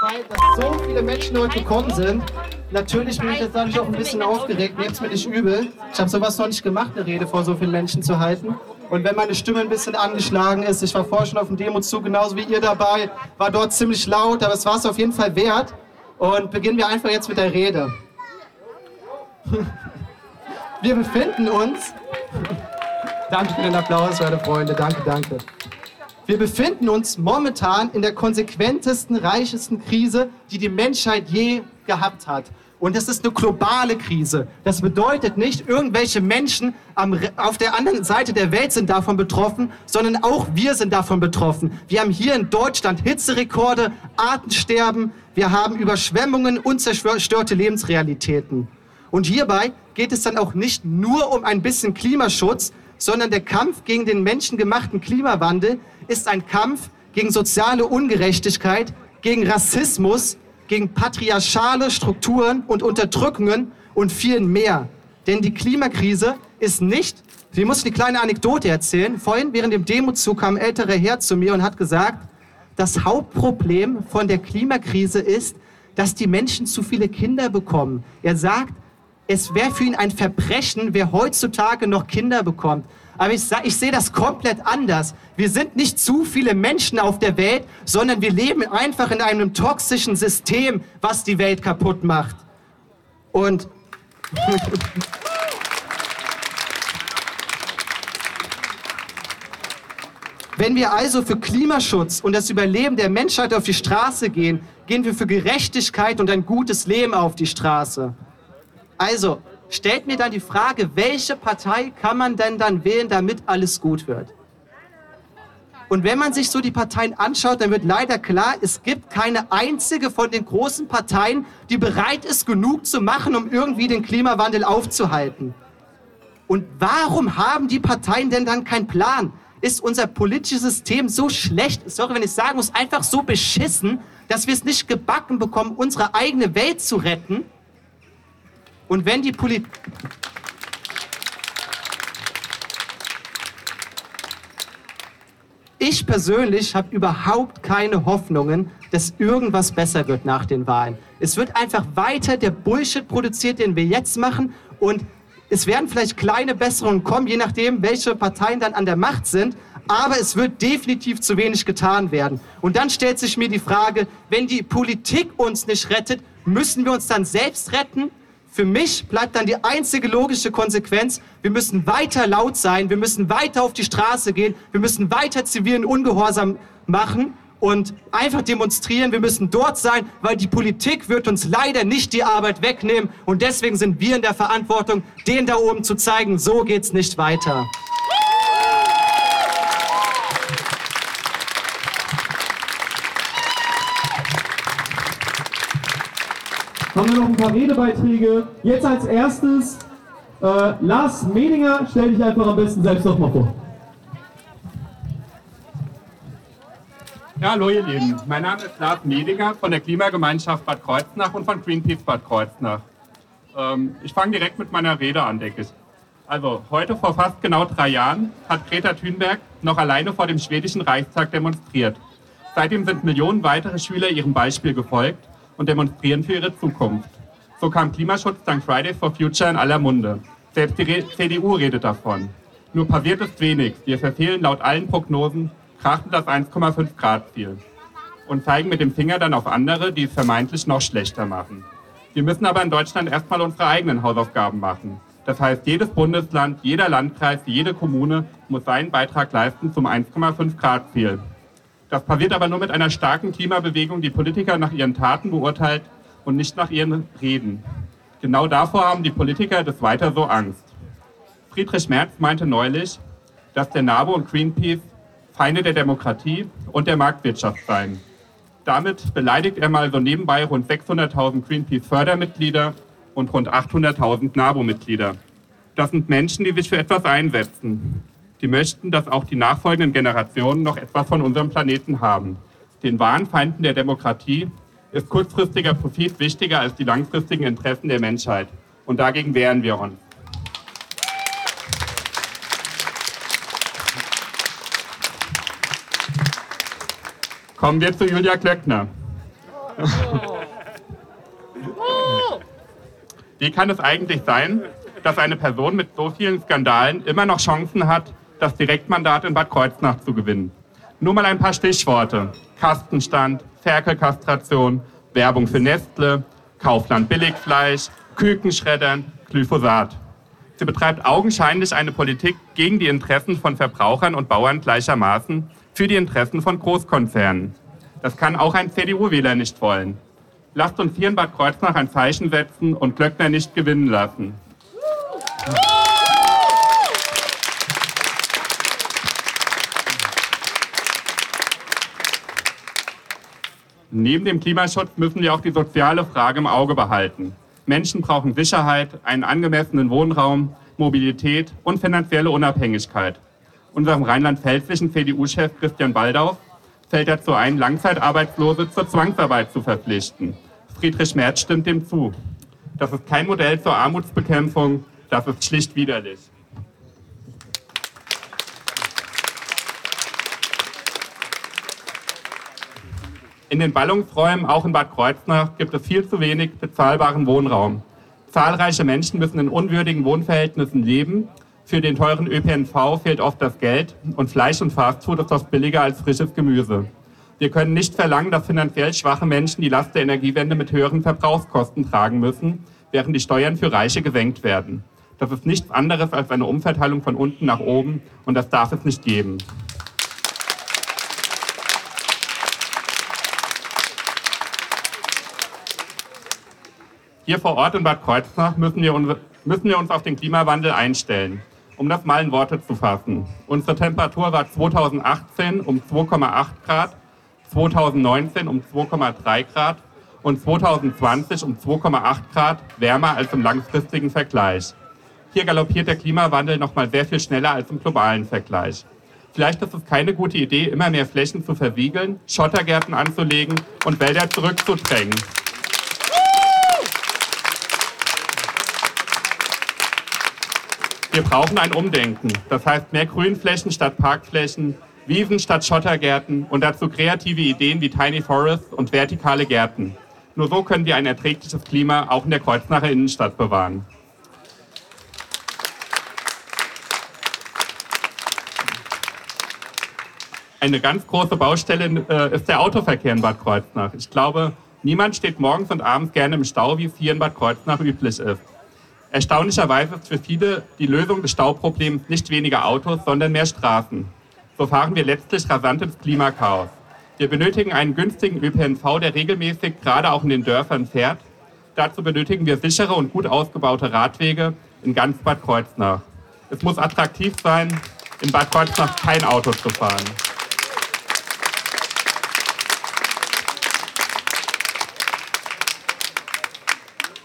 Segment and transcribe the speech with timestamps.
[0.00, 2.22] gefreut, dass so viele Menschen heute gekommen sind.
[2.70, 4.78] Natürlich bin ich jetzt dadurch auch ein bisschen aufgeregt.
[4.78, 5.68] Nehmt mir nicht übel.
[5.92, 8.54] Ich habe sowas noch nicht gemacht, eine Rede vor so vielen Menschen zu halten.
[8.88, 12.04] Und wenn meine Stimme ein bisschen angeschlagen ist, ich war vorher schon auf dem Demozug,
[12.04, 15.34] genauso wie ihr dabei, war dort ziemlich laut, aber es war es auf jeden Fall
[15.36, 15.72] wert.
[16.18, 17.92] Und beginnen wir einfach jetzt mit der Rede.
[20.82, 21.94] Wir befinden uns.
[23.30, 24.74] Danke für den Applaus, meine Freunde.
[24.74, 25.38] Danke, danke.
[26.30, 32.44] Wir befinden uns momentan in der konsequentesten, reichesten Krise, die die Menschheit je gehabt hat.
[32.78, 34.46] Und das ist eine globale Krise.
[34.62, 39.72] Das bedeutet nicht, irgendwelche Menschen am, auf der anderen Seite der Welt sind davon betroffen,
[39.86, 41.72] sondern auch wir sind davon betroffen.
[41.88, 48.68] Wir haben hier in Deutschland Hitzerekorde, Artensterben, wir haben Überschwemmungen und zerstörte Lebensrealitäten.
[49.10, 53.84] Und hierbei geht es dann auch nicht nur um ein bisschen Klimaschutz, sondern der Kampf
[53.84, 58.92] gegen den menschengemachten Klimawandel ist ein Kampf gegen soziale Ungerechtigkeit,
[59.22, 64.88] gegen Rassismus, gegen patriarchale Strukturen und Unterdrückungen und viel mehr.
[65.26, 69.18] Denn die Klimakrise ist nicht, wir mussten eine kleine Anekdote erzählen.
[69.18, 72.28] Vorhin während dem Demozug kam ein älterer Herr zu mir und hat gesagt,
[72.76, 75.56] das Hauptproblem von der Klimakrise ist,
[75.94, 78.04] dass die Menschen zu viele Kinder bekommen.
[78.22, 78.72] Er sagt,
[79.26, 82.84] es wäre für ihn ein Verbrechen, wer heutzutage noch Kinder bekommt.
[83.20, 85.14] Aber ich, ich sehe das komplett anders.
[85.36, 89.52] Wir sind nicht zu viele Menschen auf der Welt, sondern wir leben einfach in einem
[89.52, 92.34] toxischen System, was die Welt kaputt macht.
[93.30, 93.68] Und
[100.56, 105.04] Wenn wir also für Klimaschutz und das Überleben der Menschheit auf die Straße gehen, gehen
[105.04, 108.14] wir für Gerechtigkeit und ein gutes Leben auf die Straße.
[108.96, 113.80] Also, stellt mir dann die Frage, welche Partei kann man denn dann wählen, damit alles
[113.80, 114.34] gut wird?
[115.88, 119.50] Und wenn man sich so die Parteien anschaut, dann wird leider klar, es gibt keine
[119.50, 124.62] einzige von den großen Parteien, die bereit ist, genug zu machen, um irgendwie den Klimawandel
[124.62, 125.52] aufzuhalten.
[126.46, 129.32] Und warum haben die Parteien denn dann keinen Plan?
[129.62, 133.98] Ist unser politisches System so schlecht, sorry, wenn ich sagen muss, einfach so beschissen,
[134.28, 137.44] dass wir es nicht gebacken bekommen, unsere eigene Welt zu retten?
[138.90, 139.70] Und wenn die Politik...
[145.78, 150.98] Ich persönlich habe überhaupt keine Hoffnungen, dass irgendwas besser wird nach den Wahlen.
[151.20, 154.54] Es wird einfach weiter der Bullshit produziert, den wir jetzt machen.
[154.80, 155.04] Und
[155.50, 159.56] es werden vielleicht kleine Besserungen kommen, je nachdem, welche Parteien dann an der Macht sind.
[159.86, 162.40] Aber es wird definitiv zu wenig getan werden.
[162.60, 166.90] Und dann stellt sich mir die Frage, wenn die Politik uns nicht rettet, müssen wir
[166.90, 168.10] uns dann selbst retten?
[168.52, 173.30] Für mich bleibt dann die einzige logische Konsequenz, wir müssen weiter laut sein, wir müssen
[173.30, 179.12] weiter auf die Straße gehen, wir müssen weiter zivilen Ungehorsam machen und einfach demonstrieren.
[179.12, 183.42] Wir müssen dort sein, weil die Politik wird uns leider nicht die Arbeit wegnehmen und
[183.42, 187.66] deswegen sind wir in der Verantwortung, denen da oben zu zeigen, so geht's nicht weiter.
[196.94, 198.46] Haben wir noch ein paar Redebeiträge.
[198.62, 199.78] Jetzt als erstes
[200.42, 203.54] äh, Lars Medinger, stell dich einfach am besten selbst noch mal vor.
[207.40, 208.20] Ja, hallo ihr Lieben.
[208.26, 212.80] Mein Name ist Lars Medinger von der Klimagemeinschaft Bad Kreuznach und von Greenpeace Bad Kreuznach.
[213.56, 215.68] Ähm, ich fange direkt mit meiner Rede an, denke ich.
[216.26, 220.80] Also, heute vor fast genau drei Jahren hat Greta Thunberg noch alleine vor dem schwedischen
[220.80, 221.96] Reichstag demonstriert.
[222.54, 225.29] Seitdem sind Millionen weitere Schüler ihrem Beispiel gefolgt
[225.60, 227.10] und demonstrieren für ihre Zukunft.
[227.60, 230.18] So kam Klimaschutz dank Fridays for Future in aller Munde.
[230.54, 232.30] Selbst die CDU redet davon.
[232.72, 233.74] Nur passiert ist wenig.
[233.84, 235.50] Wir verfehlen laut allen Prognosen
[235.82, 237.58] krachend das 1,5 Grad Ziel
[238.26, 241.62] und zeigen mit dem Finger dann auf andere, die es vermeintlich noch schlechter machen.
[242.14, 244.98] Wir müssen aber in Deutschland erstmal unsere eigenen Hausaufgaben machen.
[245.26, 250.90] Das heißt, jedes Bundesland, jeder Landkreis, jede Kommune muss seinen Beitrag leisten zum 1,5 Grad
[250.94, 251.18] Ziel.
[251.90, 255.82] Das passiert aber nur mit einer starken Klimabewegung, die Politiker nach ihren Taten beurteilt
[256.24, 257.64] und nicht nach ihren Reden.
[258.22, 260.64] Genau davor haben die Politiker des Weiter so Angst.
[261.50, 263.00] Friedrich Merz meinte neulich,
[263.54, 264.80] dass der NABU und Greenpeace
[265.32, 267.98] Feinde der Demokratie und der Marktwirtschaft seien.
[268.64, 272.74] Damit beleidigt er mal so nebenbei rund 600.000 Greenpeace-Fördermitglieder
[273.14, 275.16] und rund 800.000 NABU-Mitglieder.
[275.74, 278.02] Das sind Menschen, die sich für etwas einsetzen,
[278.40, 282.38] die möchten, dass auch die nachfolgenden Generationen noch etwas von unserem Planeten haben.
[282.82, 284.50] Den wahren Feinden der Demokratie
[284.92, 288.48] ist kurzfristiger Profit wichtiger als die langfristigen Interessen der Menschheit.
[288.86, 289.94] Und dagegen wehren wir uns.
[297.56, 298.88] Kommen wir zu Julia Klöckner.
[303.38, 304.62] Wie kann es eigentlich sein,
[305.02, 309.50] dass eine Person mit so vielen Skandalen immer noch Chancen hat, das Direktmandat in Bad
[309.50, 310.50] Kreuznach zu gewinnen?
[310.98, 312.32] Nur mal ein paar Stichworte.
[312.60, 314.80] Kastenstand, Ferkelkastration,
[315.14, 316.22] Werbung für Nestle,
[316.58, 319.96] Kaufland Billigfleisch, Kükenschreddern, Glyphosat.
[320.56, 325.96] Sie betreibt augenscheinlich eine Politik gegen die Interessen von Verbrauchern und Bauern gleichermaßen für die
[325.96, 327.54] Interessen von Großkonzernen.
[328.02, 329.96] Das kann auch ein CDU-Wähler nicht wollen.
[330.54, 334.34] Lasst uns hier in Bad Kreuznach ein Zeichen setzen und Glöckner nicht gewinnen lassen.
[343.92, 347.34] Neben dem Klimaschutz müssen wir auch die soziale Frage im Auge behalten.
[347.66, 353.18] Menschen brauchen Sicherheit, einen angemessenen Wohnraum, Mobilität und finanzielle Unabhängigkeit.
[353.74, 356.36] Unserem rheinland-pfälzischen CDU-Chef Christian Baldauf
[356.88, 360.34] fällt dazu ein, Langzeitarbeitslose zur Zwangsarbeit zu verpflichten.
[360.78, 362.12] Friedrich Merz stimmt dem zu.
[362.78, 366.29] Das ist kein Modell zur Armutsbekämpfung, das ist schlicht widerlich.
[373.50, 377.82] In den Ballungsräumen, auch in Bad Kreuznach, gibt es viel zu wenig bezahlbaren Wohnraum.
[378.30, 381.26] Zahlreiche Menschen müssen in unwürdigen Wohnverhältnissen leben.
[381.64, 385.82] Für den teuren ÖPNV fehlt oft das Geld und Fleisch und Fastfood ist oft billiger
[385.82, 386.86] als frisches Gemüse.
[387.40, 391.90] Wir können nicht verlangen, dass finanziell schwache Menschen die Last der Energiewende mit höheren Verbrauchskosten
[391.90, 394.84] tragen müssen, während die Steuern für Reiche gesenkt werden.
[395.18, 398.84] Das ist nichts anderes als eine Umverteilung von unten nach oben und das darf es
[398.84, 399.38] nicht geben.
[407.30, 410.72] Hier vor Ort in Bad Kreuznach müssen wir, uns, müssen wir uns auf den Klimawandel
[410.72, 411.40] einstellen.
[411.76, 413.24] Um das mal in Worte zu fassen.
[413.46, 416.96] Unsere Temperatur war 2018 um 2,8 Grad,
[417.52, 419.76] 2019 um 2,3 Grad
[420.24, 424.74] und 2020 um 2,8 Grad wärmer als im langfristigen Vergleich.
[425.32, 428.84] Hier galoppiert der Klimawandel noch mal sehr viel schneller als im globalen Vergleich.
[429.34, 433.54] Vielleicht ist es keine gute Idee, immer mehr Flächen zu versiegeln, Schottergärten anzulegen
[433.84, 435.14] und Wälder zurückzudrängen.
[441.12, 442.32] Wir brauchen ein Umdenken.
[442.48, 444.76] Das heißt mehr Grünflächen statt Parkflächen,
[445.06, 449.96] Wiesen statt Schottergärten und dazu kreative Ideen wie Tiny Forests und vertikale Gärten.
[450.36, 453.84] Nur so können wir ein erträgliches Klima auch in der Kreuznacher Innenstadt bewahren.
[460.60, 463.94] Eine ganz große Baustelle äh, ist der Autoverkehr in Bad Kreuznach.
[463.94, 464.52] Ich glaube,
[464.84, 468.20] niemand steht morgens und abends gerne im Stau, wie es hier in Bad Kreuznach üblich
[468.20, 468.42] ist.
[469.12, 474.06] Erstaunlicherweise ist für viele die Lösung des Stauproblems nicht weniger Autos, sondern mehr Straßen.
[474.56, 476.68] So fahren wir letztlich rasant ins Klimakaos.
[477.18, 481.18] Wir benötigen einen günstigen ÖPNV, der regelmäßig gerade auch in den Dörfern fährt.
[481.74, 484.54] Dazu benötigen wir sichere und gut ausgebaute Radwege
[484.84, 486.02] in ganz Bad Kreuznach.
[486.50, 487.68] Es muss attraktiv sein,
[488.22, 490.04] in Bad Kreuznach kein Auto zu fahren.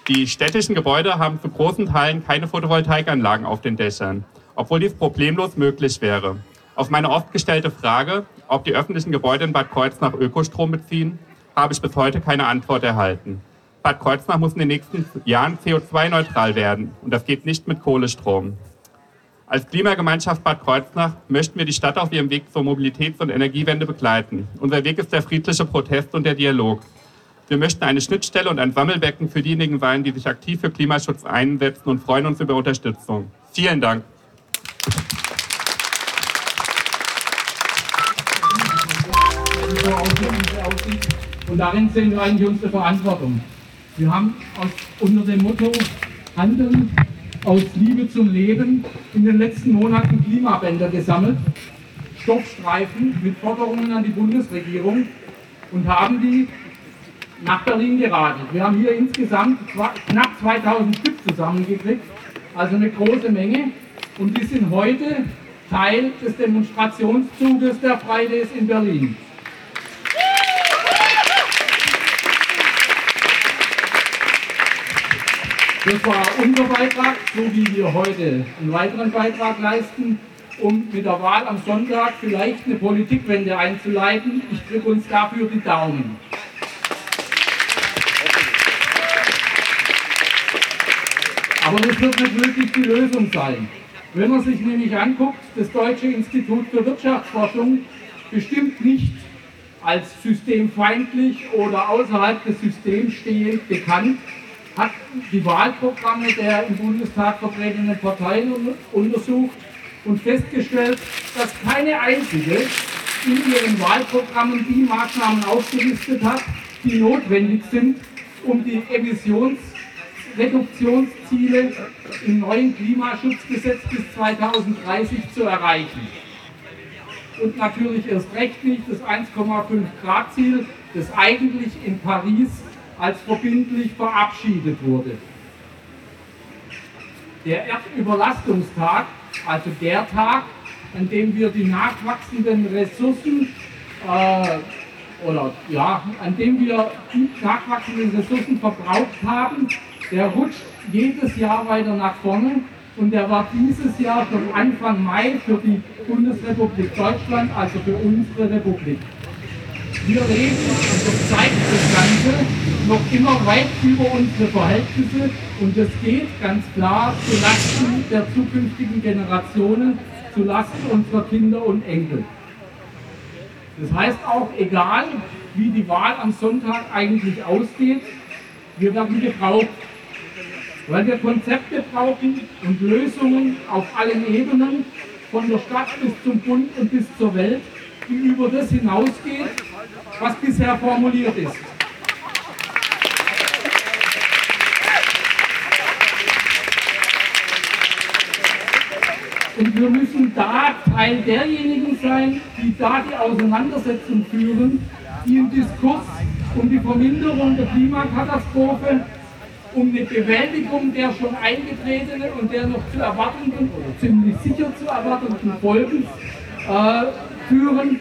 [0.08, 4.24] Die städtischen Gebäude haben zu großen Teilen keine Photovoltaikanlagen auf den Dächern,
[4.54, 6.38] obwohl dies problemlos möglich wäre.
[6.76, 11.18] Auf meine oft gestellte Frage, ob die öffentlichen Gebäude in Bad Kreuznach Ökostrom beziehen,
[11.56, 13.42] habe ich bis heute keine Antwort erhalten.
[13.82, 18.58] Bad Kreuznach muss in den nächsten Jahren CO2-neutral werden und das geht nicht mit Kohlestrom.
[19.48, 23.88] Als Klimagemeinschaft Bad Kreuznach möchten wir die Stadt auf ihrem Weg zur Mobilitäts- und Energiewende
[23.88, 24.48] begleiten.
[24.60, 26.82] Unser Weg ist der friedliche Protest und der Dialog.
[27.48, 31.24] Wir möchten eine Schnittstelle und ein Sammelbecken für diejenigen sein, die sich aktiv für Klimaschutz
[31.26, 33.30] einsetzen und freuen uns über Unterstützung.
[33.54, 34.04] Vielen Dank.
[41.48, 43.40] Und darin sehen wir eigentlich unsere Verantwortung.
[43.98, 44.68] Wir haben aus,
[45.00, 45.72] unter dem Motto
[46.36, 46.90] Handeln
[47.46, 48.84] aus Liebe zum Leben
[49.14, 51.38] in den letzten Monaten Klimabänder gesammelt,
[52.18, 55.06] Stoffstreifen mit Forderungen an die Bundesregierung
[55.72, 56.48] und haben die
[57.44, 58.48] nach Berlin geradelt.
[58.52, 62.04] Wir haben hier insgesamt knapp 2000 Stück zusammengekriegt,
[62.56, 63.72] also eine große Menge.
[64.18, 65.26] Und die sind heute
[65.70, 69.18] Teil des Demonstrationszuges der Fridays in Berlin.
[75.86, 80.18] Das war unser Beitrag, so wie wir heute einen weiteren Beitrag leisten,
[80.60, 84.42] um mit der Wahl am Sonntag vielleicht eine Politikwende einzuleiten.
[84.52, 86.18] Ich drücke uns dafür die Daumen.
[91.66, 93.68] Aber das wird nicht wirklich die Lösung sein.
[94.14, 97.80] Wenn man sich nämlich anguckt, das Deutsche Institut für Wirtschaftsforschung
[98.30, 99.14] bestimmt nicht
[99.84, 104.20] als systemfeindlich oder außerhalb des Systems stehend bekannt,
[104.78, 104.92] hat
[105.32, 108.54] die Wahlprogramme der im Bundestag vertretenen Parteien
[108.92, 109.58] untersucht
[110.06, 111.00] und festgestellt,
[111.36, 112.68] dass keine einzige
[113.26, 116.44] in ihren Wahlprogrammen die Maßnahmen aufgelistet hat,
[116.84, 117.98] die notwendig sind,
[118.44, 118.84] um die
[120.38, 121.74] Emissionsreduktionsziele
[122.26, 126.08] im neuen Klimaschutzgesetz bis 2030 zu erreichen.
[127.42, 132.50] Und natürlich erst recht nicht das 1,5 Grad Ziel, das eigentlich in Paris
[132.98, 135.18] als verbindlich verabschiedet wurde.
[137.44, 139.06] Der Erdüberlastungstag,
[139.46, 140.44] also der Tag,
[140.98, 143.50] an dem wir die nachwachsenden Ressourcen
[144.08, 144.58] äh,
[145.28, 149.68] oder ja, an dem wir die nachwachsenden Ressourcen verbraucht haben,
[150.12, 152.62] der rutscht jedes Jahr weiter nach vorne
[152.98, 158.50] und der war dieses Jahr schon Anfang Mai für die Bundesrepublik Deutschland, also für unsere
[158.50, 159.00] Republik.
[160.08, 162.46] Wir leben, und das zeigt das Ganze,
[162.88, 169.02] noch immer weit über unsere Verhältnisse und es geht ganz klar zu Lasten der zukünftigen
[169.02, 169.98] Generationen,
[170.34, 172.24] zu Lasten unserer Kinder und Enkel.
[173.78, 175.06] Das heißt auch, egal
[175.56, 178.02] wie die Wahl am Sonntag eigentlich ausgeht,
[178.78, 179.68] wir werden gebraucht,
[180.88, 184.86] weil wir Konzepte brauchen und Lösungen auf allen Ebenen,
[185.32, 187.62] von der Stadt bis zum Bund und bis zur Welt,
[188.08, 189.50] die über das hinausgeht,
[190.20, 191.56] was bisher formuliert ist.
[199.58, 204.82] Und wir müssen da Teil derjenigen sein, die da die Auseinandersetzung führen,
[205.26, 206.06] die im Diskurs
[206.56, 209.06] um die Verminderung der Klimakatastrophe,
[209.76, 214.86] um eine Bewältigung der schon eingetretenen und der noch zu erwartenden oder ziemlich sicher zu
[214.86, 216.08] erwartenden Folgen
[216.68, 217.06] äh,
[217.48, 218.00] führen.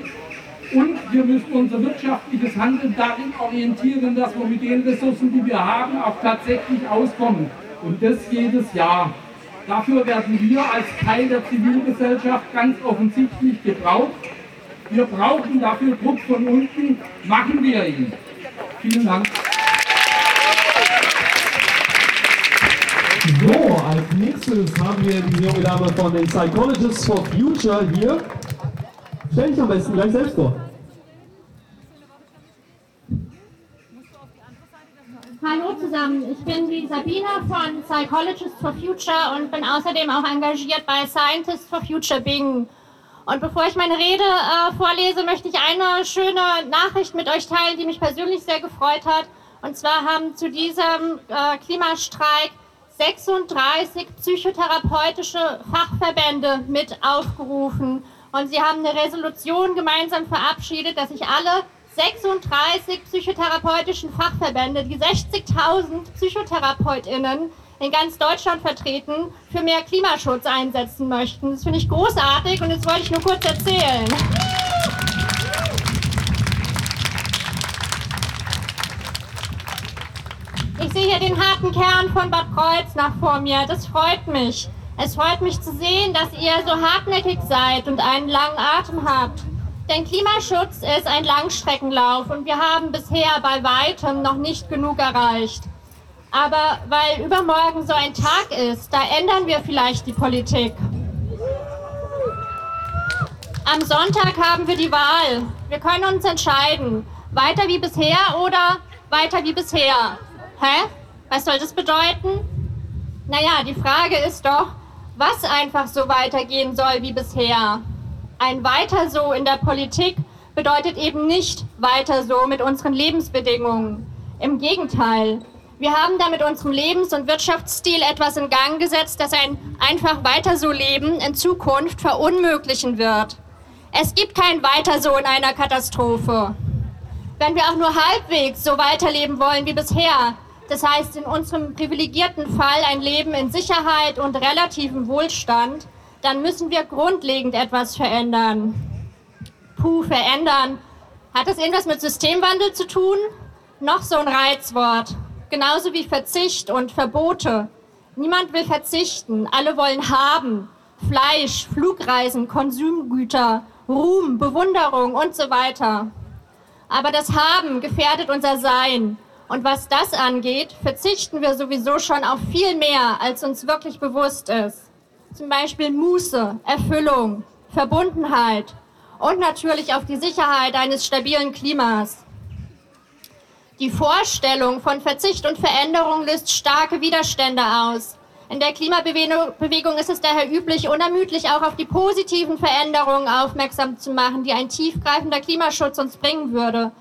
[0.73, 5.65] Und wir müssen unser wirtschaftliches Handeln darin orientieren, dass wir mit den Ressourcen, die wir
[5.65, 7.51] haben, auch tatsächlich auskommen.
[7.83, 9.13] Und das jedes Jahr.
[9.67, 14.13] Dafür werden wir als Teil der Zivilgesellschaft ganz offensichtlich gebraucht.
[14.91, 18.13] Wir brauchen dafür Druck von unten, machen wir ihn.
[18.81, 19.27] Vielen Dank.
[23.25, 28.23] So, als nächstes haben wir die junge Dame von den Psychologists for Future hier.
[29.33, 30.55] Stell dich am besten gleich selbst vor.
[35.43, 40.85] Hallo zusammen, ich bin die Sabine von Psychologists for Future und bin außerdem auch engagiert
[40.85, 42.69] bei Scientists for Future Bingen.
[43.25, 47.79] Und bevor ich meine Rede äh, vorlese, möchte ich eine schöne Nachricht mit euch teilen,
[47.79, 49.25] die mich persönlich sehr gefreut hat.
[49.63, 52.53] Und zwar haben zu diesem äh, Klimastreik
[52.99, 58.05] 36 psychotherapeutische Fachverbände mit aufgerufen.
[58.33, 61.65] Und sie haben eine Resolution gemeinsam verabschiedet, dass sich alle
[61.97, 71.53] 36 psychotherapeutischen Fachverbände, die 60.000 PsychotherapeutInnen in ganz Deutschland vertreten, für mehr Klimaschutz einsetzen möchten.
[71.53, 74.07] Das finde ich großartig und das wollte ich nur kurz erzählen.
[80.85, 83.65] Ich sehe hier den harten Kern von Bad Kreuznach vor mir.
[83.67, 84.69] Das freut mich.
[84.99, 89.41] Es freut mich zu sehen, dass ihr so hartnäckig seid und einen langen Atem habt.
[89.89, 95.63] Denn Klimaschutz ist ein Langstreckenlauf und wir haben bisher bei weitem noch nicht genug erreicht.
[96.31, 100.75] Aber weil übermorgen so ein Tag ist, da ändern wir vielleicht die Politik.
[103.65, 105.45] Am Sonntag haben wir die Wahl.
[105.71, 107.07] Wir können uns entscheiden.
[107.33, 108.77] Weiter wie bisher oder
[109.09, 110.19] weiter wie bisher.
[110.61, 110.89] Hä?
[111.31, 112.41] Was soll das bedeuten?
[113.27, 114.69] Naja, die Frage ist doch,
[115.17, 117.81] was einfach so weitergehen soll wie bisher.
[118.39, 120.17] Ein weiter so in der Politik
[120.55, 124.07] bedeutet eben nicht weiter so mit unseren Lebensbedingungen.
[124.41, 125.41] Im Gegenteil.
[125.79, 130.23] Wir haben da mit unserem Lebens- und Wirtschaftsstil etwas in Gang gesetzt, das ein einfach
[130.23, 133.37] weiter so Leben in Zukunft verunmöglichen wird.
[133.91, 136.55] Es gibt kein weiter so in einer Katastrophe.
[137.39, 140.35] Wenn wir auch nur halbwegs so weiterleben wollen wie bisher,
[140.69, 145.87] das heißt in unserem privilegierten Fall ein Leben in Sicherheit und relativem Wohlstand,
[146.23, 148.75] dann müssen wir grundlegend etwas verändern.
[149.77, 150.79] Puh, verändern.
[151.35, 153.19] Hat das irgendwas mit Systemwandel zu tun?
[153.81, 155.15] Noch so ein Reizwort.
[155.51, 157.69] Genauso wie Verzicht und Verbote.
[158.17, 160.71] Niemand will verzichten, alle wollen haben.
[161.09, 166.07] Fleisch, Flugreisen, Konsumgüter, Ruhm, Bewunderung und so weiter.
[166.89, 169.19] Aber das Haben gefährdet unser Sein.
[169.55, 174.49] Und was das angeht, verzichten wir sowieso schon auf viel mehr, als uns wirklich bewusst
[174.49, 174.91] ist
[175.35, 178.73] zum Beispiel Muße, Erfüllung, Verbundenheit
[179.19, 182.19] und natürlich auf die Sicherheit eines stabilen Klimas.
[183.81, 188.17] Die Vorstellung von Verzicht und Veränderung löst starke Widerstände aus.
[188.49, 194.13] In der Klimabewegung ist es daher üblich, unermüdlich auch auf die positiven Veränderungen aufmerksam zu
[194.13, 196.93] machen, die ein tiefgreifender Klimaschutz uns bringen würde.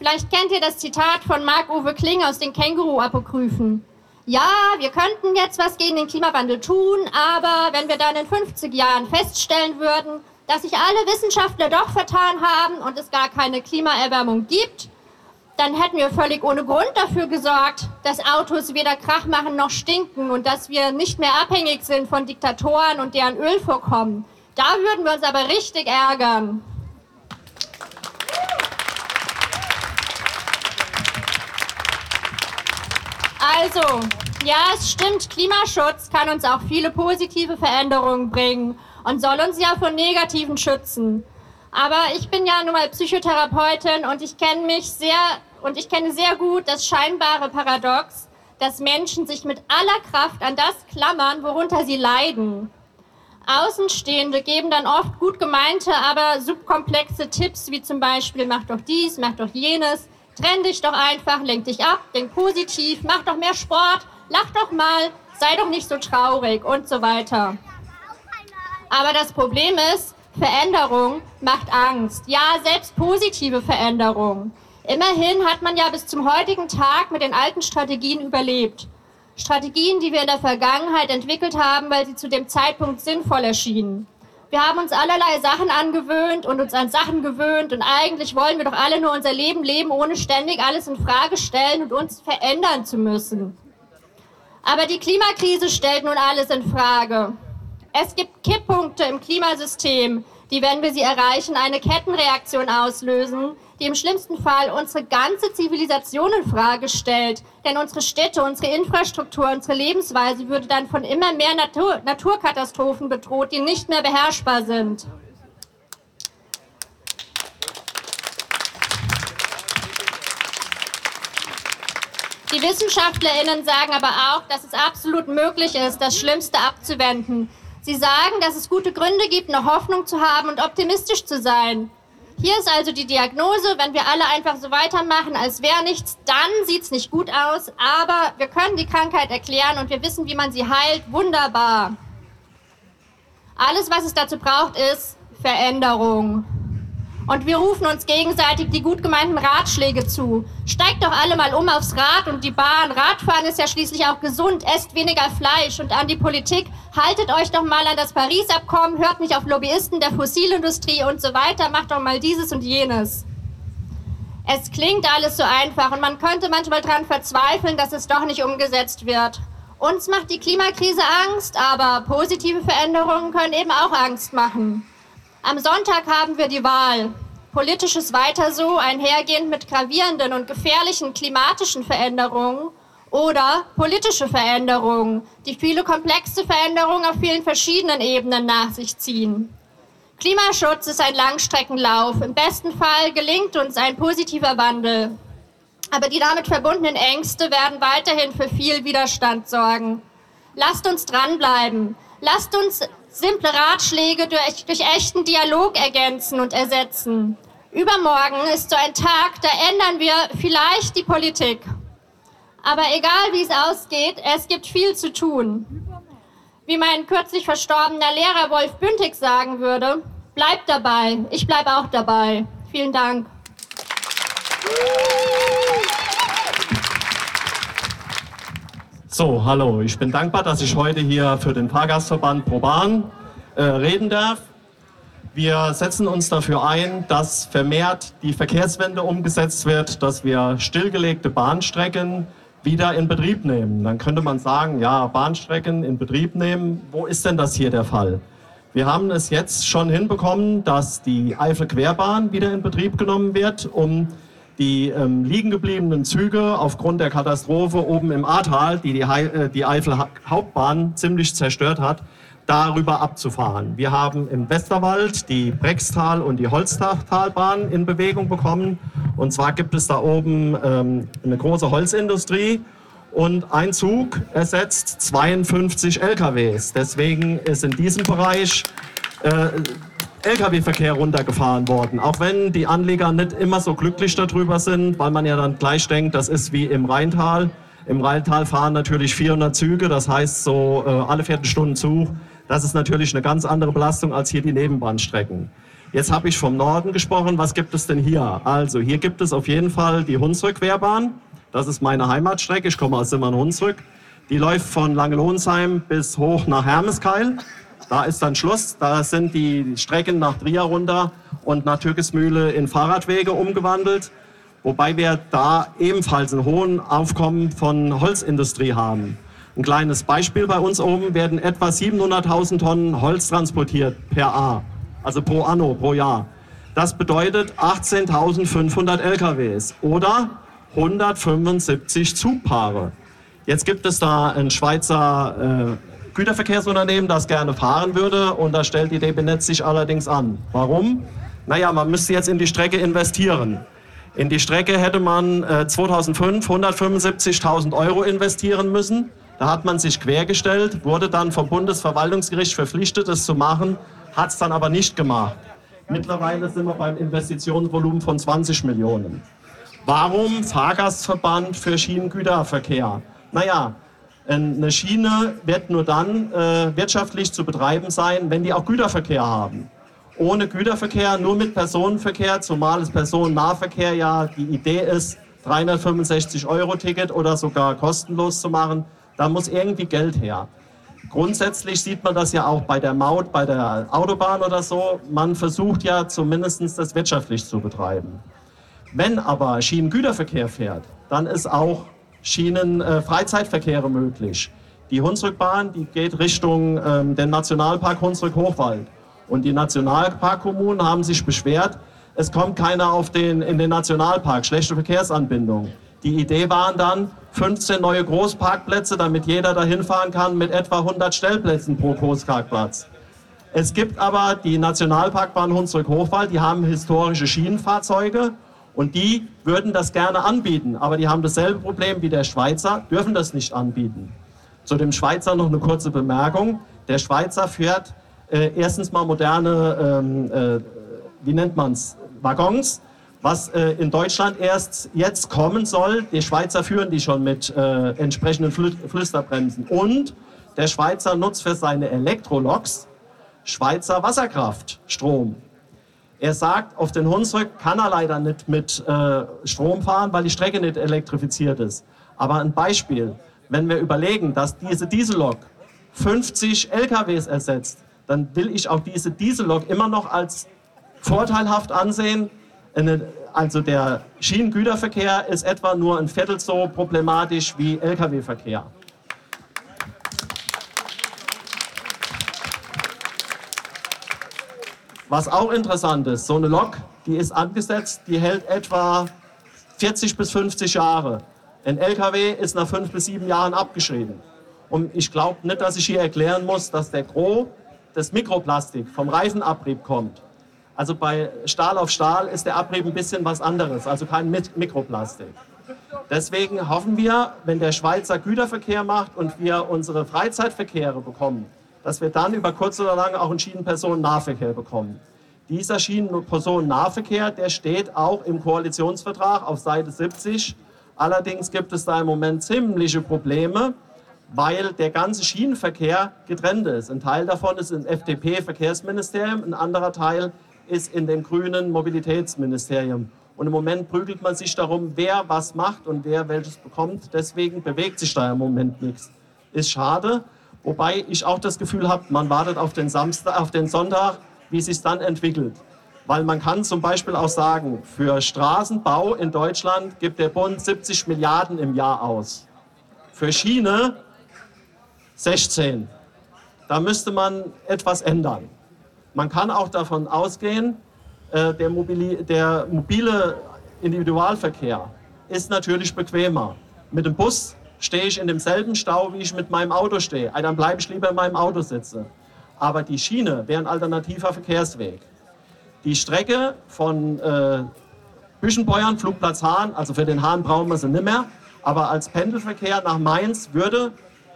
[0.00, 3.84] Vielleicht kennt ihr das Zitat von Marc-Uwe Kling aus den Känguru-Apokryphen.
[4.24, 8.72] Ja, wir könnten jetzt was gegen den Klimawandel tun, aber wenn wir dann in 50
[8.72, 14.46] Jahren feststellen würden, dass sich alle Wissenschaftler doch vertan haben und es gar keine Klimaerwärmung
[14.46, 14.88] gibt,
[15.58, 20.30] dann hätten wir völlig ohne Grund dafür gesorgt, dass Autos weder Krach machen noch stinken
[20.30, 24.24] und dass wir nicht mehr abhängig sind von Diktatoren und deren Ölvorkommen.
[24.54, 26.64] Da würden wir uns aber richtig ärgern.
[33.60, 34.00] Also,
[34.46, 39.74] ja, es stimmt, Klimaschutz kann uns auch viele positive Veränderungen bringen und soll uns ja
[39.78, 41.24] von negativen schützen.
[41.70, 45.18] Aber ich bin ja nun mal Psychotherapeutin und ich kenne mich sehr
[45.60, 50.56] und ich kenne sehr gut das scheinbare Paradox, dass Menschen sich mit aller Kraft an
[50.56, 52.70] das klammern, worunter sie leiden.
[53.46, 59.18] Außenstehende geben dann oft gut gemeinte, aber subkomplexe Tipps, wie zum Beispiel, mach doch dies,
[59.18, 63.54] mach doch jenes, trenn dich doch einfach, lenk dich ab, denk positiv, mach doch mehr
[63.54, 67.56] Sport, lach doch mal, sei doch nicht so traurig und so weiter.
[68.88, 72.24] Aber das Problem ist, Veränderung macht Angst.
[72.26, 74.52] Ja, selbst positive Veränderung.
[74.84, 78.88] Immerhin hat man ja bis zum heutigen Tag mit den alten Strategien überlebt.
[79.36, 84.06] Strategien, die wir in der Vergangenheit entwickelt haben, weil sie zu dem Zeitpunkt sinnvoll erschienen.
[84.50, 88.64] Wir haben uns allerlei Sachen angewöhnt und uns an Sachen gewöhnt und eigentlich wollen wir
[88.64, 92.84] doch alle nur unser Leben leben, ohne ständig alles in Frage stellen und uns verändern
[92.84, 93.56] zu müssen.
[94.64, 97.32] Aber die Klimakrise stellt nun alles in Frage.
[97.92, 103.94] Es gibt Kipppunkte im Klimasystem, die, wenn wir sie erreichen, eine Kettenreaktion auslösen, die im
[103.94, 107.42] schlimmsten Fall unsere ganze Zivilisation in Frage stellt.
[107.64, 113.52] Denn unsere Städte, unsere Infrastruktur, unsere Lebensweise würde dann von immer mehr Natur Naturkatastrophen bedroht,
[113.52, 115.06] die nicht mehr beherrschbar sind.
[122.52, 127.48] Die WissenschaftlerInnen sagen aber auch, dass es absolut möglich ist, das Schlimmste abzuwenden.
[127.82, 131.90] Sie sagen, dass es gute Gründe gibt, noch Hoffnung zu haben und optimistisch zu sein.
[132.40, 136.66] Hier ist also die Diagnose, wenn wir alle einfach so weitermachen, als wäre nichts, dann
[136.66, 140.34] sieht es nicht gut aus, aber wir können die Krankheit erklären und wir wissen, wie
[140.34, 141.02] man sie heilt.
[141.10, 141.96] Wunderbar.
[143.56, 146.44] Alles, was es dazu braucht, ist Veränderung.
[147.30, 150.44] Und wir rufen uns gegenseitig die gut gemeinten Ratschläge zu.
[150.66, 152.90] Steigt doch alle mal um aufs Rad und die Bahn.
[152.90, 154.64] Radfahren ist ja schließlich auch gesund.
[154.64, 155.78] Esst weniger Fleisch.
[155.78, 156.66] Und an die Politik,
[156.96, 158.98] haltet euch doch mal an das Paris-Abkommen.
[158.98, 161.68] Hört nicht auf Lobbyisten der Fossilindustrie und so weiter.
[161.68, 163.24] Macht doch mal dieses und jenes.
[164.52, 168.42] Es klingt alles so einfach und man könnte manchmal daran verzweifeln, dass es doch nicht
[168.42, 169.38] umgesetzt wird.
[169.78, 174.89] Uns macht die Klimakrise Angst, aber positive Veränderungen können eben auch Angst machen.
[175.42, 177.14] Am Sonntag haben wir die Wahl.
[177.52, 182.68] Politisches Weiter so, einhergehend mit gravierenden und gefährlichen klimatischen Veränderungen
[183.10, 189.52] oder politische Veränderungen, die viele komplexe Veränderungen auf vielen verschiedenen Ebenen nach sich ziehen.
[190.20, 192.20] Klimaschutz ist ein Langstreckenlauf.
[192.20, 195.18] Im besten Fall gelingt uns ein positiver Wandel.
[195.90, 200.02] Aber die damit verbundenen Ängste werden weiterhin für viel Widerstand sorgen.
[200.54, 201.96] Lasst uns dranbleiben.
[202.20, 207.36] Lasst uns simple Ratschläge durch, durch echten Dialog ergänzen und ersetzen.
[207.72, 211.60] Übermorgen ist so ein Tag, da ändern wir vielleicht die Politik.
[212.62, 215.66] Aber egal wie es ausgeht, es gibt viel zu tun.
[216.66, 220.02] Wie mein kürzlich verstorbener Lehrer Wolf Bündig sagen würde,
[220.34, 222.46] bleibt dabei, ich bleibe auch dabei.
[222.70, 223.26] Vielen Dank.
[229.12, 229.80] So, hallo.
[229.80, 233.02] Ich bin dankbar, dass ich heute hier für den Fahrgastverband ProBahn
[233.56, 234.40] äh, reden darf.
[235.34, 242.28] Wir setzen uns dafür ein, dass vermehrt die Verkehrswende umgesetzt wird, dass wir stillgelegte Bahnstrecken
[242.62, 243.82] wieder in Betrieb nehmen.
[243.82, 246.80] Dann könnte man sagen, ja, Bahnstrecken in Betrieb nehmen.
[246.92, 248.20] Wo ist denn das hier der Fall?
[248.74, 254.06] Wir haben es jetzt schon hinbekommen, dass die Eifel-Querbahn wieder in Betrieb genommen wird, um
[254.58, 259.64] die ähm, liegen gebliebenen Züge aufgrund der Katastrophe oben im Ahrtal, die die, äh, die
[259.64, 262.02] Eifel-Hauptbahn ziemlich zerstört hat,
[262.46, 263.76] darüber abzufahren.
[263.76, 268.78] Wir haben im Westerwald die Brextal- und die Holztalbahn in Bewegung bekommen.
[269.16, 272.60] Und zwar gibt es da oben ähm, eine große Holzindustrie
[273.12, 276.72] und ein Zug ersetzt 52 LKWs.
[276.72, 278.64] Deswegen ist in diesem Bereich
[279.22, 279.48] äh,
[280.22, 281.98] Lkw-Verkehr runtergefahren worden.
[281.98, 285.88] Auch wenn die Anleger nicht immer so glücklich darüber sind, weil man ja dann gleich
[285.88, 287.50] denkt, das ist wie im Rheintal.
[287.86, 292.08] Im Rheintal fahren natürlich 400 Züge, das heißt so äh, alle Viertelstunden Zug.
[292.48, 295.50] Das ist natürlich eine ganz andere Belastung als hier die Nebenbahnstrecken.
[295.92, 297.38] Jetzt habe ich vom Norden gesprochen.
[297.38, 298.40] Was gibt es denn hier?
[298.44, 301.14] Also hier gibt es auf jeden Fall die Hunsrück-Querbahn.
[301.50, 302.68] Das ist meine Heimatstrecke.
[302.68, 303.76] Ich komme aus Simmern-Hunsrück.
[304.28, 307.38] Die läuft von Langelonsheim bis hoch nach Hermeskeil.
[307.90, 308.76] Da ist dann Schluss.
[308.78, 311.10] Da sind die Strecken nach Trier runter
[311.44, 314.12] und nach Türkesmühle in Fahrradwege umgewandelt.
[314.62, 319.18] Wobei wir da ebenfalls einen hohen Aufkommen von Holzindustrie haben.
[319.56, 324.62] Ein kleines Beispiel bei uns oben werden etwa 700.000 Tonnen Holz transportiert per A,
[325.02, 326.26] also pro Anno, pro Jahr.
[326.76, 330.30] Das bedeutet 18.500 LKWs oder
[330.76, 332.92] 175 Zugpaare.
[333.46, 335.89] Jetzt gibt es da ein Schweizer äh,
[336.20, 340.36] Güterverkehrsunternehmen, das gerne fahren würde und da stellt die DB Netz sich allerdings an.
[340.52, 341.02] Warum?
[341.46, 343.60] Naja, man müsste jetzt in die Strecke investieren.
[344.16, 349.10] In die Strecke hätte man äh, 2005 175.000 Euro investieren müssen.
[349.38, 353.78] Da hat man sich quergestellt, wurde dann vom Bundesverwaltungsgericht verpflichtet, es zu machen,
[354.14, 355.36] hat es dann aber nicht gemacht.
[355.88, 359.22] Mittlerweile sind wir beim Investitionsvolumen von 20 Millionen.
[359.86, 363.00] Warum Fahrgastverband für Schienengüterverkehr?
[363.32, 363.74] Naja,
[364.28, 369.70] eine Schiene wird nur dann äh, wirtschaftlich zu betreiben sein, wenn die auch Güterverkehr haben.
[370.18, 377.10] Ohne Güterverkehr, nur mit Personenverkehr, zumal es Personennahverkehr ja die Idee ist, 365 Euro Ticket
[377.10, 378.84] oder sogar kostenlos zu machen,
[379.16, 380.48] da muss irgendwie Geld her.
[381.08, 385.00] Grundsätzlich sieht man das ja auch bei der Maut, bei der Autobahn oder so.
[385.10, 388.20] Man versucht ja zumindest das wirtschaftlich zu betreiben.
[388.92, 391.86] Wenn aber Schienengüterverkehr fährt, dann ist auch
[392.22, 394.50] Schienenfreizeitverkehre äh, möglich.
[394.90, 398.86] Die Hunsrückbahn, die geht Richtung ähm, den Nationalpark Hunsrück-Hochwald.
[399.28, 401.78] Und die Nationalparkkommunen haben sich beschwert,
[402.16, 405.70] es kommt keiner auf den, in den Nationalpark, schlechte Verkehrsanbindung.
[406.02, 411.14] Die Idee waren dann 15 neue Großparkplätze, damit jeder dahin fahren kann mit etwa 100
[411.14, 412.88] Stellplätzen pro Großparkplatz.
[413.52, 418.32] Es gibt aber die Nationalparkbahn Hunsrück-Hochwald, die haben historische Schienenfahrzeuge
[418.74, 423.14] und die würden das gerne anbieten, aber die haben dasselbe Problem wie der Schweizer, dürfen
[423.14, 424.12] das nicht anbieten.
[424.64, 426.60] Zu dem Schweizer noch eine kurze Bemerkung.
[426.86, 427.94] Der Schweizer fährt
[428.30, 430.60] äh, erstens mal moderne, ähm, äh,
[431.22, 432.80] wie nennt man es, Waggons,
[433.22, 436.04] was äh, in Deutschland erst jetzt kommen soll.
[436.12, 439.66] Die Schweizer führen die schon mit äh, entsprechenden Flü Flüsterbremsen.
[439.66, 440.14] Und
[440.56, 442.86] der Schweizer nutzt für seine Elektroloks
[443.44, 445.34] Schweizer Wasserkraftstrom.
[446.20, 450.30] Er sagt, auf den Hunsrück kann er leider nicht mit äh, Strom fahren, weil die
[450.30, 451.82] Strecke nicht elektrifiziert ist.
[452.18, 453.14] Aber ein Beispiel,
[453.48, 455.38] wenn wir überlegen, dass diese Diesellok
[455.92, 460.46] 50 LKWs ersetzt, dann will ich auch diese Diesellok immer noch als
[461.00, 462.28] vorteilhaft ansehen.
[463.32, 468.66] Also der Schienengüterverkehr ist etwa nur ein Viertel so problematisch wie Lkw-Verkehr.
[475.10, 479.06] Was auch interessant ist, so eine Lok, die ist angesetzt, die hält etwa
[479.78, 481.18] 40 bis 50 Jahre.
[481.64, 484.20] Ein LKW ist nach fünf bis sieben Jahren abgeschrieben.
[484.68, 487.48] Und ich glaube nicht, dass ich hier erklären muss, dass der Gros
[487.96, 490.22] des Mikroplastik vom Reifenabrieb kommt.
[490.76, 495.34] Also bei Stahl auf Stahl ist der Abrieb ein bisschen was anderes, also kein Mikroplastik.
[496.08, 501.46] Deswegen hoffen wir, wenn der Schweizer Güterverkehr macht und wir unsere Freizeitverkehre bekommen,
[501.82, 505.00] dass wir dann über kurz oder lang auch einen Schienenpersonennahverkehr bekommen.
[505.48, 510.54] Dieser Schienenpersonennahverkehr, der steht auch im Koalitionsvertrag auf Seite 70.
[510.96, 513.74] Allerdings gibt es da im Moment ziemliche Probleme,
[514.32, 516.90] weil der ganze Schienenverkehr getrennt ist.
[516.90, 520.32] Ein Teil davon ist im FDP-Verkehrsministerium, ein anderer Teil
[520.68, 523.10] ist in dem grünen Mobilitätsministerium.
[523.36, 527.10] Und im Moment prügelt man sich darum, wer was macht und wer welches bekommt.
[527.12, 529.10] Deswegen bewegt sich da im Moment nichts.
[529.52, 530.24] Ist schade.
[530.62, 534.18] Wobei ich auch das Gefühl habe, man wartet auf den, Samstag, auf den Sonntag,
[534.50, 535.56] wie es sich dann entwickelt.
[536.06, 541.06] Weil man kann zum Beispiel auch sagen, für Straßenbau in Deutschland gibt der Bund 70
[541.06, 542.46] Milliarden im Jahr aus.
[543.12, 543.96] Für Schiene
[545.14, 545.88] 16.
[546.68, 548.48] Da müsste man etwas ändern.
[549.14, 550.76] Man kann auch davon ausgehen,
[551.30, 553.36] äh, der, mobili der mobile
[553.82, 554.90] Individualverkehr
[555.28, 556.56] ist natürlich bequemer.
[556.90, 560.30] Mit dem Bus stehe ich in demselben Stau, wie ich mit meinem Auto stehe.
[560.40, 562.06] Dann bleibe ich lieber in meinem Auto sitzen.
[562.58, 565.00] Aber die Schiene wäre ein alternativer Verkehrsweg.
[565.84, 567.64] Die Strecke von äh,
[568.42, 571.24] Büschenbeuern, Flugplatz Hahn, also für den Hahn brauchen wir sie nicht mehr,
[571.62, 573.92] aber als Pendelverkehr nach Mainz würde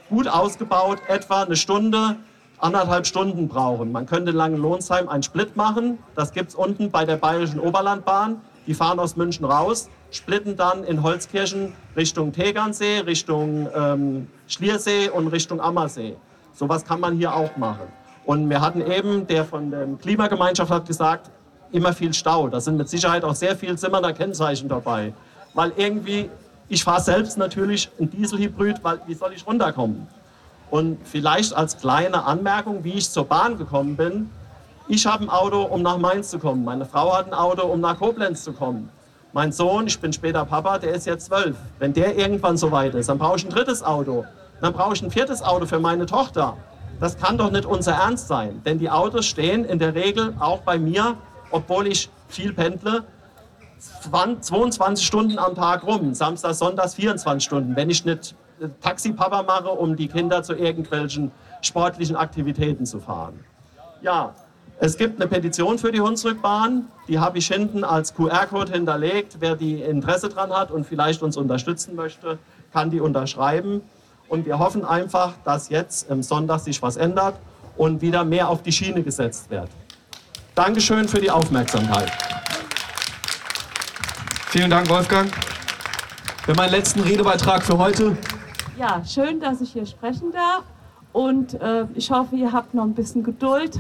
[0.09, 2.17] gut ausgebaut etwa eine Stunde
[2.59, 3.93] anderthalb Stunden brauchen.
[3.93, 5.99] Man könnte in Langenlohnsheim einen Split machen.
[6.15, 8.41] Das gibt es unten bei der Bayerischen Oberlandbahn.
[8.67, 15.29] Die fahren aus München raus, splitten dann in Holzkirchen Richtung Tegernsee, Richtung ähm, Schliersee und
[15.29, 16.17] Richtung Ammersee.
[16.53, 17.89] Sowas kann man hier auch machen.
[18.25, 21.31] Und wir hatten eben, der von der Klimagemeinschaft hat gesagt,
[21.73, 22.49] immer viel Stau.
[22.49, 25.13] Da sind mit Sicherheit auch sehr viel Zimmerner Kennzeichen dabei.
[25.53, 26.31] Weil irgendwie,
[26.69, 30.07] ich fahre selbst natürlich ein Dieselhybrid, weil wie soll ich runterkommen?
[30.71, 34.31] Und vielleicht als kleine Anmerkung, wie ich zur Bahn gekommen bin.
[34.87, 36.65] Ich habe ein Auto, um nach Mainz zu kommen.
[36.65, 38.89] Meine Frau hat ein Auto, um nach Koblenz zu kommen.
[39.35, 41.57] Mein Sohn, ich bin später Papa, der ist jetzt zwölf.
[41.81, 44.25] Wenn der irgendwann so weit ist, dann brauche ich ein drittes Auto.
[44.61, 46.57] Dann brauche ich ein viertes Auto für meine Tochter.
[47.01, 48.63] Das kann doch nicht unser Ernst sein.
[48.65, 51.17] Denn die Autos stehen in der Regel auch bei mir,
[51.51, 53.03] obwohl ich viel pendle,
[54.41, 56.15] 22 Stunden am Tag rum.
[56.15, 57.75] Samstag, Sonntags 24 Stunden.
[57.75, 58.37] Wenn ich nicht
[58.83, 63.45] Taxipapa mache, um die Kinder zu irgendwelchen sportlichen Aktivitäten zu fahren.
[64.01, 64.33] Ja,
[64.79, 69.37] es gibt eine Petition für die Hunsrückbahn, die habe ich hinten als QR-Code hinterlegt.
[69.41, 72.39] Wer die Interesse daran hat und vielleicht uns unterstützen möchte,
[72.73, 73.83] kann die unterschreiben.
[74.29, 77.37] Und wir hoffen einfach, dass jetzt am Sonntag sich was ändert
[77.77, 79.69] und wieder mehr auf die Schiene gesetzt wird.
[80.55, 82.11] Dankeschön für die Aufmerksamkeit.
[84.49, 85.31] Vielen Dank, Wolfgang.
[86.45, 88.17] Für meinen letzten Redebeitrag für heute
[88.77, 90.65] ja, schön, dass ich hier sprechen darf
[91.13, 93.79] und äh, ich hoffe, ihr habt noch ein bisschen Geduld.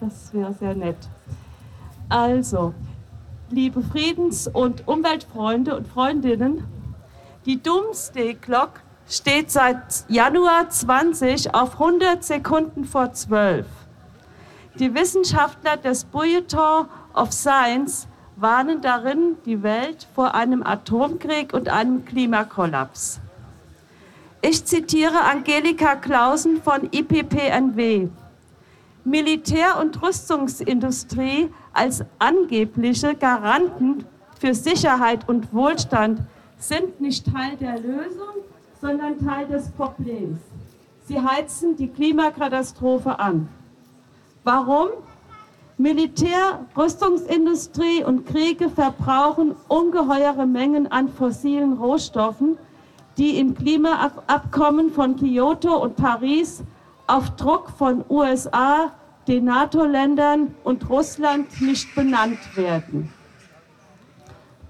[0.00, 0.96] Das wäre sehr nett.
[2.08, 2.72] Also,
[3.50, 6.64] liebe Friedens- und Umweltfreunde und Freundinnen,
[7.44, 13.66] die Doomsday Clock steht seit Januar 20 auf 100 Sekunden vor 12.
[14.78, 18.06] Die Wissenschaftler des Bulletin of Science
[18.36, 23.20] warnen darin die Welt vor einem Atomkrieg und einem Klimakollaps.
[24.40, 28.08] Ich zitiere Angelika Clausen von IPPNW.
[29.08, 34.04] Militär- und Rüstungsindustrie als angebliche Garanten
[34.38, 36.20] für Sicherheit und Wohlstand
[36.58, 38.42] sind nicht Teil der Lösung,
[38.80, 40.40] sondern Teil des Problems.
[41.06, 43.48] Sie heizen die Klimakatastrophe an.
[44.44, 44.88] Warum?
[45.78, 52.58] Militär, Rüstungsindustrie und Kriege verbrauchen ungeheure Mengen an fossilen Rohstoffen
[53.18, 56.62] die im Klimaabkommen von Kyoto und Paris
[57.08, 58.92] auf Druck von USA,
[59.26, 63.12] den NATO-Ländern und Russland nicht benannt werden.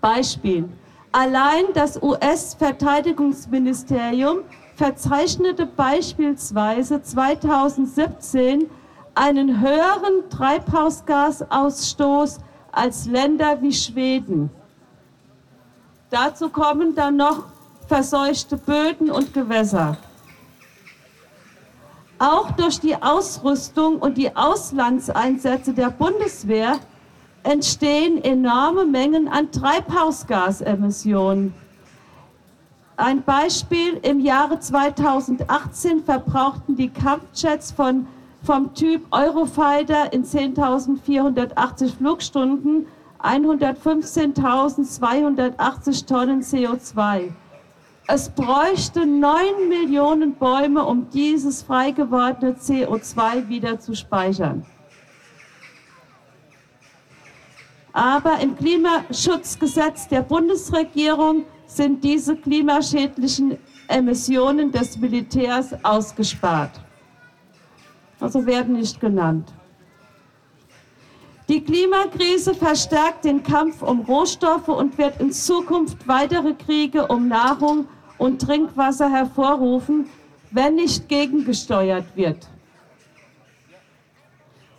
[0.00, 0.66] Beispiel.
[1.12, 4.38] Allein das US-Verteidigungsministerium
[4.76, 8.70] verzeichnete beispielsweise 2017
[9.14, 12.38] einen höheren Treibhausgasausstoß
[12.70, 14.50] als Länder wie Schweden.
[16.10, 17.46] Dazu kommen dann noch
[17.86, 19.98] verseuchte Böden und Gewässer.
[22.18, 26.80] Auch durch die Ausrüstung und die Auslandseinsätze der Bundeswehr
[27.44, 31.54] entstehen enorme Mengen an Treibhausgasemissionen.
[32.96, 38.08] Ein Beispiel, im Jahre 2018 verbrauchten die Kampfjets von,
[38.42, 42.88] vom Typ Eurofighter in 10.480 Flugstunden
[43.22, 47.30] 115.280 Tonnen CO2.
[48.10, 54.64] Es bräuchte 9 Millionen Bäume, um dieses frei gewordene CO2 wieder zu speichern.
[57.92, 66.80] Aber im Klimaschutzgesetz der Bundesregierung sind diese klimaschädlichen Emissionen des Militärs ausgespart.
[68.20, 69.52] Also werden nicht genannt.
[71.46, 77.86] Die Klimakrise verstärkt den Kampf um Rohstoffe und wird in Zukunft weitere Kriege um Nahrung
[78.18, 80.08] und Trinkwasser hervorrufen,
[80.50, 82.48] wenn nicht gegengesteuert wird.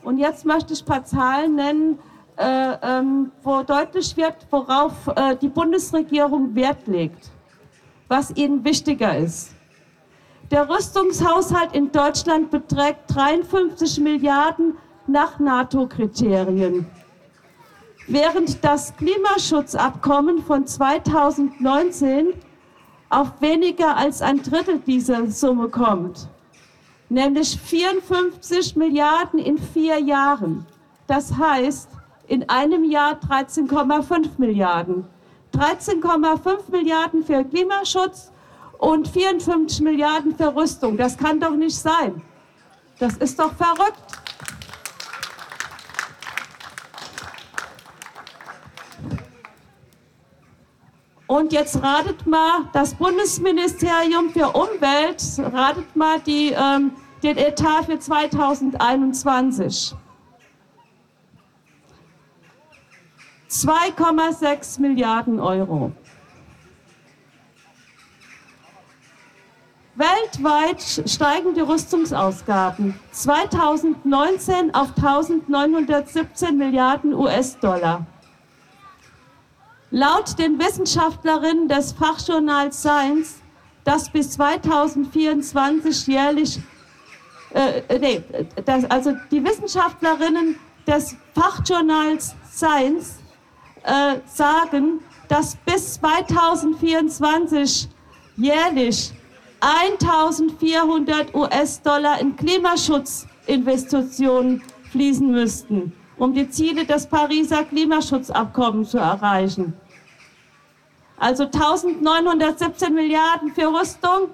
[0.04, 2.00] Und jetzt möchte ich ein paar Zahlen nennen,
[2.38, 7.30] äh, ähm, wo deutlich wird, worauf äh, die Bundesregierung Wert legt,
[8.08, 9.54] was ihnen wichtiger ist.
[10.52, 16.88] Der Rüstungshaushalt in Deutschland beträgt 53 Milliarden nach NATO-Kriterien.
[18.08, 22.34] Während das Klimaschutzabkommen von 2019
[23.10, 26.28] auf weniger als ein Drittel dieser Summe kommt,
[27.10, 30.66] nämlich 54 Milliarden in vier Jahren.
[31.08, 31.90] Das heißt,
[32.28, 35.06] in einem Jahr 13,5 Milliarden.
[35.54, 38.32] 13,5 Milliarden für Klimaschutz
[38.78, 40.96] und 54 Milliarden für Rüstung.
[40.96, 42.22] Das kann doch nicht sein.
[43.00, 44.19] Das ist doch verrückt.
[51.30, 58.00] Und jetzt ratet mal, das Bundesministerium für Umwelt, ratet mal die ähm, den Etat für
[58.00, 59.94] 2021.
[63.48, 65.92] 2,6 Milliarden Euro.
[69.94, 78.08] Weltweit steigen die Rüstungsausgaben 2019 auf 1917 Milliarden US-Dollar.
[79.92, 83.42] Laut den Wissenschaftlerinnen des Fachjournals Science,
[83.84, 86.60] das bis 2024 jährlich,
[87.54, 88.22] äh, nee,
[88.66, 93.16] das, also die Wissenschaftlerinnen des Fachjournals Science
[93.84, 97.90] äh, sagen, dass bis 2024
[98.38, 99.12] jährlich
[99.60, 109.74] 1400 US-Dollar in Klimaschutzinvestitionen fließen müssten, um die Ziele des Pariser Klimaschutzabkommens zu erreichen.
[111.18, 114.30] Also 1917 Milliarden für Rüstung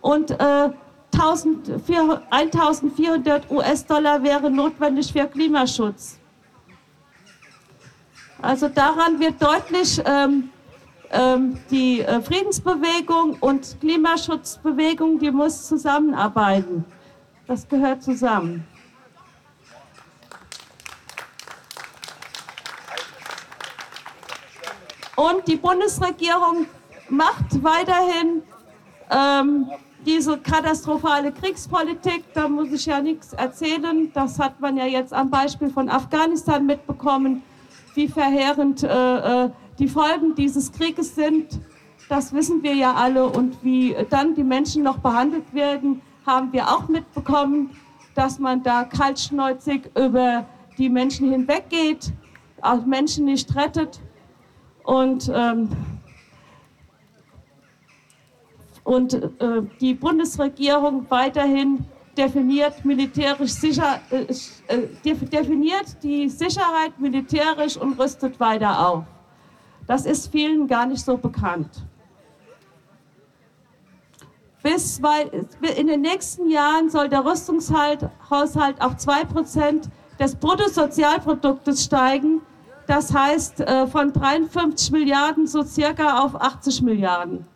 [0.00, 0.70] und äh,
[1.12, 6.18] 1400 US-Dollar wären notwendig für Klimaschutz.
[8.42, 10.50] Also daran wird deutlich, ähm,
[11.10, 16.84] ähm, die äh, Friedensbewegung und Klimaschutzbewegung, die muss zusammenarbeiten.
[17.46, 18.66] Das gehört zusammen.
[25.20, 26.64] Und die Bundesregierung
[27.10, 28.42] macht weiterhin
[29.10, 29.66] ähm,
[30.06, 32.24] diese katastrophale Kriegspolitik.
[32.32, 34.10] Da muss ich ja nichts erzählen.
[34.14, 37.42] Das hat man ja jetzt am Beispiel von Afghanistan mitbekommen,
[37.94, 41.58] wie verheerend äh, äh die Folgen dieses Krieges sind,
[42.10, 43.26] das wissen wir ja alle.
[43.26, 47.70] Und wie dann die Menschen noch behandelt werden, haben wir auch mitbekommen,
[48.14, 52.12] dass man da kaltschnäuzig über die Menschen hinweggeht,
[52.60, 54.00] auch Menschen nicht rettet.
[54.90, 55.68] Und, ähm,
[58.82, 61.84] und äh, die Bundesregierung weiterhin
[62.18, 64.26] definiert militärisch sicher, äh,
[64.66, 64.88] äh
[65.28, 69.04] definiert die Sicherheit militärisch und rüstet weiter auf.
[69.86, 71.70] Das ist vielen gar nicht so bekannt.
[74.64, 75.00] Bis
[75.76, 82.42] in den nächsten Jahren soll der Rüstungshaushalt auf 2% des Bruttosozialproduktes steigen.
[82.90, 87.46] Das heißt äh, von 53 Milliarden so circa auf 80 Milliarden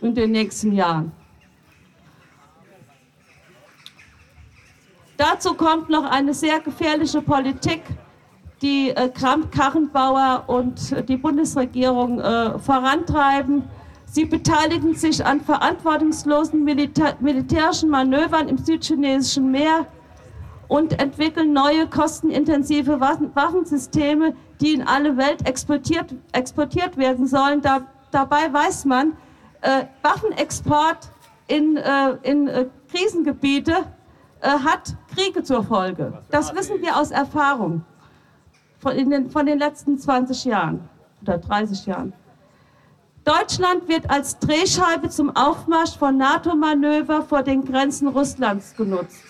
[0.00, 1.10] in den nächsten Jahren.
[5.16, 7.82] Dazu kommt noch eine sehr gefährliche Politik
[8.62, 13.64] die äh, Kramp-Karrenbauer und die Bundesregierung äh, vorantreiben.
[14.06, 19.88] Sie beteiligen sich an verantwortungslosen Milita militärischen Manövern im südchinesischen Meer
[20.68, 27.60] und entwickeln neue kostenintensive Waffen Waffensysteme, die in alle Welt exportiert, exportiert werden sollen.
[27.60, 29.16] Da, dabei weiß man,
[29.60, 31.10] äh, Waffenexport
[31.46, 33.72] in, äh, in äh, Krisengebiete
[34.40, 36.22] äh, hat Kriege zur Folge.
[36.30, 37.84] Das wissen wir aus Erfahrung
[38.78, 40.88] von den, von den letzten 20 Jahren
[41.22, 42.12] oder 30 Jahren.
[43.24, 49.22] Deutschland wird als Drehscheibe zum Aufmarsch von NATO-Manöver vor den Grenzen Russlands genutzt.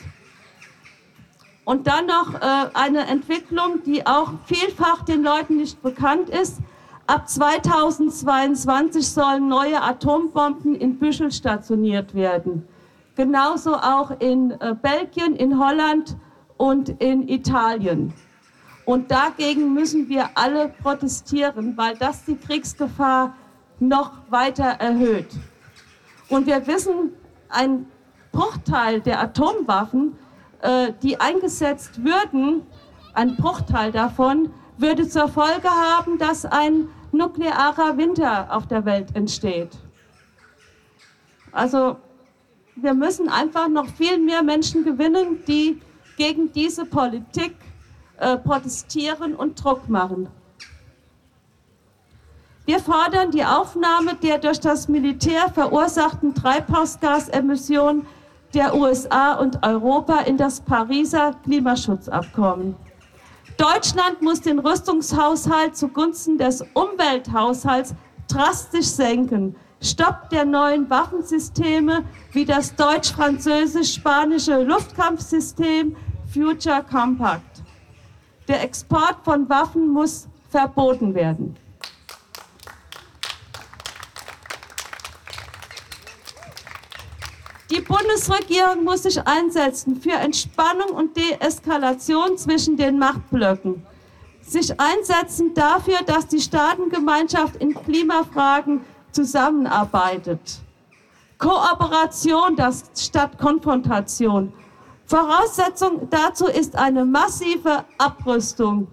[1.65, 6.59] Und dann noch äh, eine Entwicklung, die auch vielfach den Leuten nicht bekannt ist.
[7.07, 12.67] Ab 2022 sollen neue Atombomben in Büschel stationiert werden.
[13.17, 16.17] Genauso auch in äh, Belgien, in Holland
[16.57, 18.13] und in Italien.
[18.85, 23.35] Und dagegen müssen wir alle protestieren, weil das die Kriegsgefahr
[23.81, 25.29] noch weiter erhöht.
[26.29, 27.13] Und wir wissen,
[27.49, 27.87] ein
[28.33, 30.17] Bruchteil der Atomwaffen,
[31.03, 32.63] die eingesetzt würden,
[33.13, 39.71] ein Bruchteil davon, würde zur Folge haben, dass ein nuklearer Winter auf der Welt entsteht.
[41.53, 41.97] Also
[42.77, 45.81] wir müssen einfach noch viel mehr Menschen gewinnen, die
[46.17, 47.55] gegen diese Politik
[48.19, 50.29] äh, protestieren und Druck machen.
[52.67, 58.07] Wir fordern die Aufnahme der durch das Militär verursachten Treibhausgasemissionen
[58.55, 62.77] der USA und Europa in das Pariser Klimaschutzabkommen.
[63.57, 67.95] Deutschland muss den Rüstungshaushalt zugunsten des Umwelthaushalts
[68.29, 69.57] drastisch senken.
[69.81, 75.95] Stopp der neuen Waffensysteme wie das deutsch-französisch-spanische Luftkampfsystem
[76.33, 77.63] Future Compact.
[78.49, 81.57] Der Export von Waffen muss verboten werden.
[87.71, 93.87] Die Bundesregierung muss sich einsetzen für Entspannung und Deeskalation zwischen den Machtblöcken.
[94.43, 100.61] Sich einsetzen dafür, dass die Staatengemeinschaft in Klimafragen zusammenarbeitet.
[101.39, 104.53] Kooperation das statt Konfrontation.
[105.07, 108.89] Voraussetzung dazu ist eine massive Abrüstung.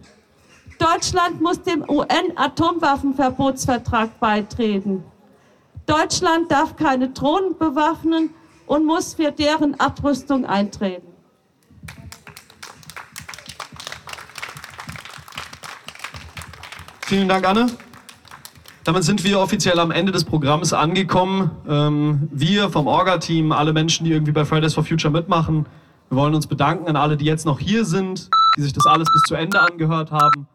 [0.80, 5.04] Deutschland muss dem UN-Atomwaffenverbotsvertrag beitreten.
[5.86, 8.34] Deutschland darf keine Drohnen bewaffnen
[8.72, 11.08] und muss für deren Abrüstung eintreten.
[17.02, 17.68] Vielen Dank, Anne.
[18.86, 21.52] Damit sind wir offiziell am Ende des Programms angekommen.
[21.68, 25.66] Ähm, wir vom Orga-Team, alle Menschen, die irgendwie bei Fridays for Future mitmachen,
[26.10, 29.10] wir wollen uns bedanken an alle, die jetzt noch hier sind, die sich das alles
[29.12, 30.48] bis zu Ende angehört haben.